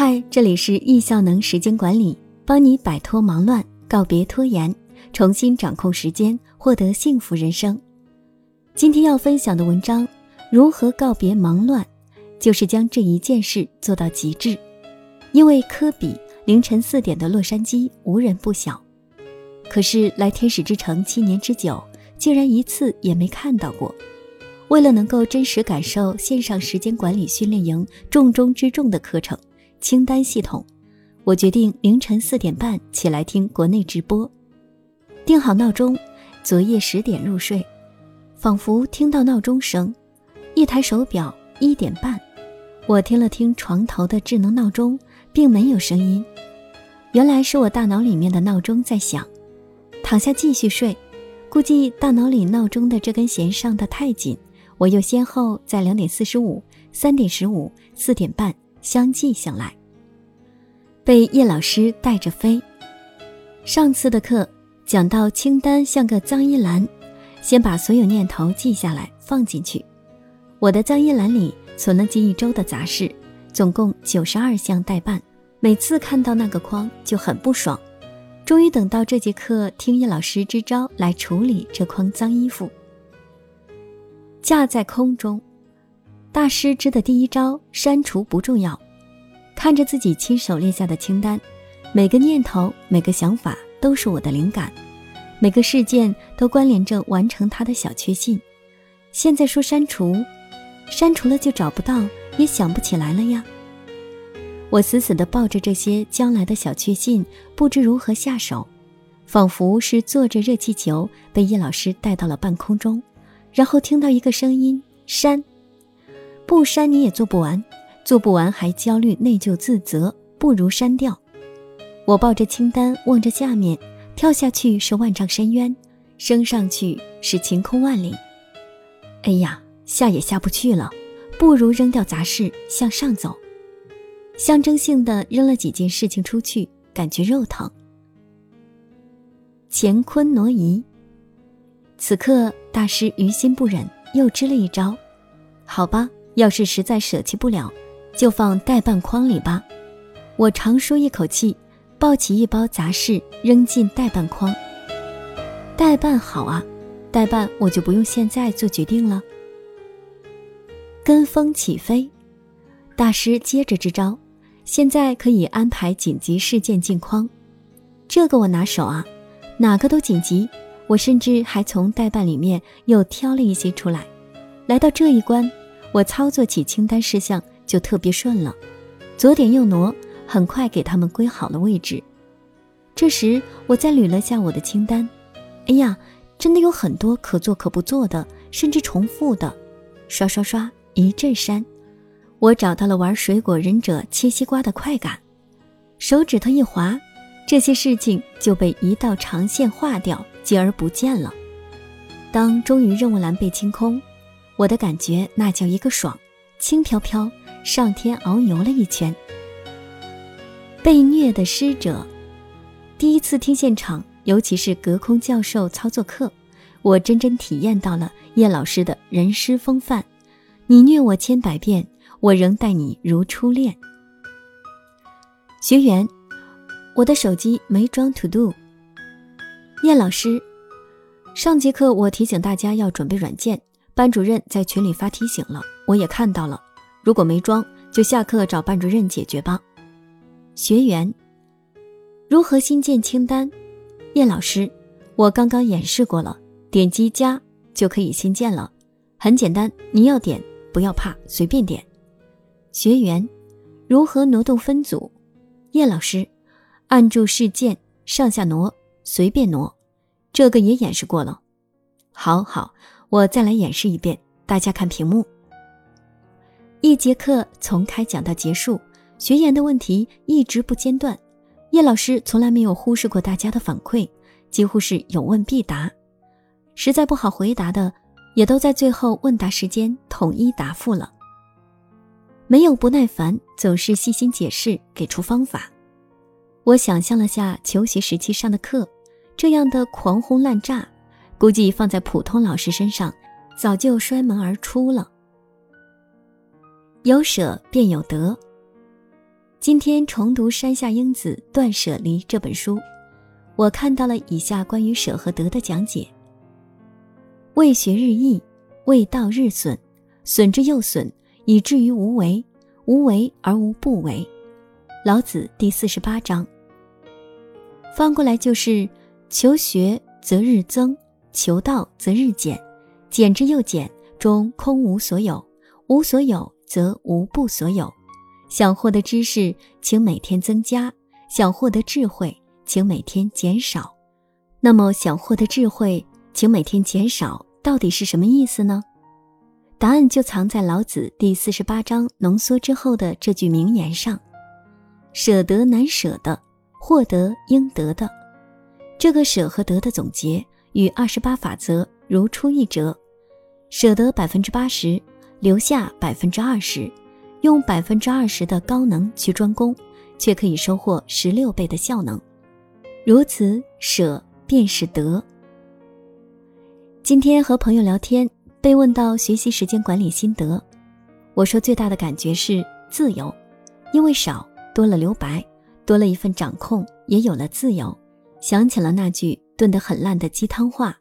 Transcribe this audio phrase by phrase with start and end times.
[0.00, 4.72] 嗨，这里是易效能时间管理，帮你摆脱忙乱，告别拖延，
[5.12, 7.76] 重新掌控时间，获得幸福人生。
[8.76, 10.06] 今天要分享的文章，
[10.52, 11.84] 如何告别忙乱，
[12.38, 14.56] 就是将这一件事做到极致。
[15.32, 18.80] 因为科比凌晨四点的洛杉矶无人不晓，
[19.68, 21.82] 可是来天使之城七年之久，
[22.16, 23.92] 竟然一次也没看到过。
[24.68, 29.36] 为了能够真实感受线上时间管理训练营重中之重的课程。
[29.80, 30.64] 清单系统，
[31.24, 34.30] 我决定凌晨四点半起来听国内直播，
[35.24, 35.96] 定好闹钟，
[36.42, 37.64] 昨夜十点入睡，
[38.34, 39.94] 仿佛听到闹钟声，
[40.54, 42.20] 一抬手表一点半，
[42.86, 44.98] 我听了听床头的智能闹钟，
[45.32, 46.24] 并没有声音，
[47.12, 49.26] 原来是我大脑里面的闹钟在响，
[50.02, 50.96] 躺下继续睡，
[51.48, 54.36] 估计大脑里闹钟的这根弦上的太紧，
[54.76, 58.54] 我又先后在两点四十五、三点十五、四点半。
[58.88, 59.70] 相继醒来，
[61.04, 62.58] 被叶老师带着飞。
[63.62, 64.48] 上次的课
[64.86, 66.88] 讲到清单像个脏衣篮，
[67.42, 69.84] 先把所有念头记下来放进去。
[70.58, 73.14] 我的脏衣篮里存了近一周的杂事，
[73.52, 75.20] 总共九十二项待办。
[75.60, 77.78] 每次看到那个框就很不爽。
[78.46, 82.70] 终于等到这节课听叶老师支招来处理这筐脏衣服，
[84.40, 85.38] 架在空中。
[86.30, 88.78] 大师支的第一招，删除不重要。
[89.58, 91.38] 看着自己亲手列下的清单，
[91.92, 94.72] 每个念头、每个想法都是我的灵感，
[95.40, 98.40] 每个事件都关联着完成它的小确幸。
[99.10, 100.14] 现在说删除，
[100.88, 102.00] 删除了就找不到，
[102.36, 103.44] 也想不起来了呀。
[104.70, 108.64] 我死死地抱着这些将来的小确幸，不知如何下手，
[109.26, 113.02] 仿佛是坐着热气球被叶老师带到了半空中，
[113.52, 115.42] 然后听到一个声音：删。
[116.46, 117.62] 不删你也做不完，
[118.08, 121.14] 做不完还焦虑内疚自责，不如删掉。
[122.06, 123.78] 我抱着清单望着下面，
[124.16, 125.76] 跳下去是万丈深渊，
[126.16, 128.14] 升上去是晴空万里。
[129.24, 130.90] 哎呀，下也下不去了，
[131.38, 133.36] 不如扔掉杂事向上走。
[134.38, 137.70] 象征性的扔了几件事情出去，感觉肉疼。
[139.70, 140.82] 乾坤挪移。
[141.98, 144.96] 此刻大师于心不忍，又支了一招。
[145.66, 146.08] 好吧。
[146.36, 147.68] 要是实在舍弃不了，
[148.18, 149.62] 就放代办筐里吧。
[150.36, 151.56] 我长舒一口气，
[152.00, 154.52] 抱起一包杂事扔进代办筐。
[155.76, 156.60] 代办好啊，
[157.12, 159.22] 代办我就不用现在做决定了。
[161.04, 162.10] 跟风起飞，
[162.96, 164.18] 大师接着支招，
[164.64, 167.28] 现在可以安排紧急事件进筐。
[168.08, 169.06] 这个我拿手啊，
[169.58, 170.48] 哪个都紧急。
[170.88, 174.06] 我甚至还从代办里面又挑了一些出来，
[174.66, 175.48] 来到这一关。
[175.92, 178.52] 我操作起清单事项就特别顺了，
[179.16, 179.94] 左点右挪，
[180.26, 182.02] 很快给他们归好了位置。
[182.96, 185.08] 这时我再捋了下我的清单，
[185.68, 185.96] 哎呀，
[186.36, 189.54] 真的有很多可做可不做的，甚至重复的。
[190.08, 191.64] 刷刷刷，一阵删。
[192.38, 195.18] 我找到了玩水果忍者切西瓜的快感，
[195.98, 196.98] 手指头一滑，
[197.46, 201.32] 这些事情就被一道长线划掉，继而不见了。
[202.32, 204.00] 当终于任务栏被清空。
[204.56, 206.18] 我的感觉那叫一个爽，
[206.58, 207.30] 轻飘飘
[207.68, 209.14] 上天遨游了一圈。
[210.82, 212.06] 被虐的师者，
[212.96, 216.32] 第一次听现场，尤其是隔空教授操作课，
[216.80, 220.02] 我真真体验到了叶老师的人师风范。
[220.66, 221.86] 你虐我千百遍，
[222.20, 223.76] 我仍待你如初恋。
[225.60, 226.08] 学员，
[226.96, 228.54] 我的手机没装 To Do。
[229.82, 230.42] 叶老师，
[231.34, 233.60] 上节课我提醒大家要准备软件。
[233.94, 236.62] 班主任在群里发提醒了，我也看到了。
[237.08, 239.58] 如果没装，就下课找班主任解决吧。
[240.54, 241.10] 学员，
[242.28, 243.50] 如何新建清单？
[244.12, 244.70] 叶老师，
[245.16, 246.38] 我刚刚演示过了，
[246.70, 247.40] 点击加
[247.72, 248.70] 就可以新建了，
[249.16, 249.72] 很简单。
[249.90, 250.38] 你要点，
[250.70, 251.82] 不要怕，随便点。
[252.72, 253.26] 学员，
[253.88, 255.10] 如何挪动分组？
[255.70, 256.28] 叶老师，
[256.88, 258.70] 按住事件上下挪，
[259.02, 259.74] 随便挪。
[260.30, 261.40] 这个也演示过了。
[262.12, 262.74] 好好。
[263.08, 265.24] 我再来演示一遍，大家看屏幕。
[266.80, 268.80] 一节课从开讲到结束，
[269.18, 271.18] 学员的问题一直不间断。
[271.72, 274.08] 叶老师从来没有忽视过大家的反馈，
[274.48, 275.90] 几乎是有问必答。
[276.76, 277.92] 实在不好回答的，
[278.34, 281.12] 也都在最后问答时间统一答复了。
[282.46, 285.68] 没有不耐烦，总是细心解释，给出方法。
[286.62, 288.88] 我想象了下求学时期上的课，
[289.36, 290.86] 这样的狂轰滥炸。
[291.38, 293.12] 估计放在普通老师身上，
[293.56, 295.10] 早就摔门而出了。
[297.04, 298.36] 有舍便有得。
[299.60, 302.76] 今天重读山下英子《断舍离》这本书，
[303.54, 306.06] 我看到了以下关于舍和得的讲解：
[307.54, 308.42] 为学日益，
[308.86, 309.78] 为道日损，
[310.24, 311.10] 损之又损，
[311.44, 312.44] 以至于无为。
[312.86, 314.26] 无为而无不为。
[315.04, 316.44] 老子第四十八章。
[317.94, 318.88] 翻过来就是：
[319.28, 320.96] 求学则日增，
[321.30, 322.58] 求道则日减，
[323.10, 325.44] 减之又减，终空无所有。
[325.88, 327.92] 无所有则无不所有。
[328.48, 330.90] 想获得知识，请每天增加；
[331.28, 333.94] 想获得智慧，请每天减少。
[334.60, 338.82] 那么，想获得智慧，请每天减少，到底是什么意思呢？
[339.78, 344.18] 答案就藏在老子第四十八章浓缩之后的这句名言上
[345.12, 346.40] ：“舍得难舍的，
[346.80, 348.08] 获得应得的。”
[348.98, 352.98] 这个舍和得的总结与二十八法则如出一辙：
[353.70, 355.00] 舍得百分之八十，
[355.40, 356.90] 留下百分之二十，
[357.42, 359.74] 用百分之二十的高能去专攻，
[360.18, 362.20] 却可以收获十六倍的效能。
[363.06, 365.22] 如此舍便是得。
[367.02, 368.28] 今天和朋友聊天。
[368.60, 370.60] 被问到学习时间管理心得，
[371.34, 373.32] 我说最大的感觉是自由，
[373.92, 375.42] 因为少多了留白，
[375.86, 377.96] 多了一份掌控，也有了自由。
[378.40, 380.98] 想起了那句炖得很烂的鸡汤话：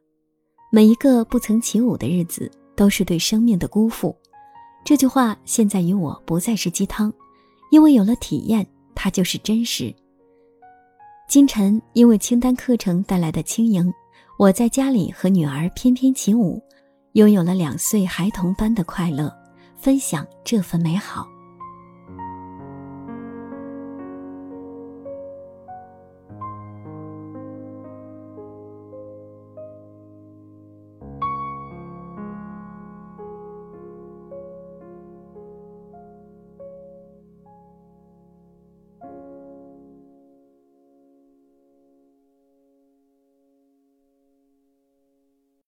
[0.72, 4.16] 每一个不曾起舞的日子，都是对生命的辜负。
[4.88, 7.12] 这句话现在与我不再是鸡汤，
[7.72, 9.94] 因为有了体验，它就是真实。
[11.28, 13.94] 今晨因为清单课程带来的轻盈，
[14.40, 16.64] 我在家里和女儿翩翩起舞。
[17.16, 19.30] 拥有了两岁孩童般的快乐，
[19.76, 21.28] 分享这份美好。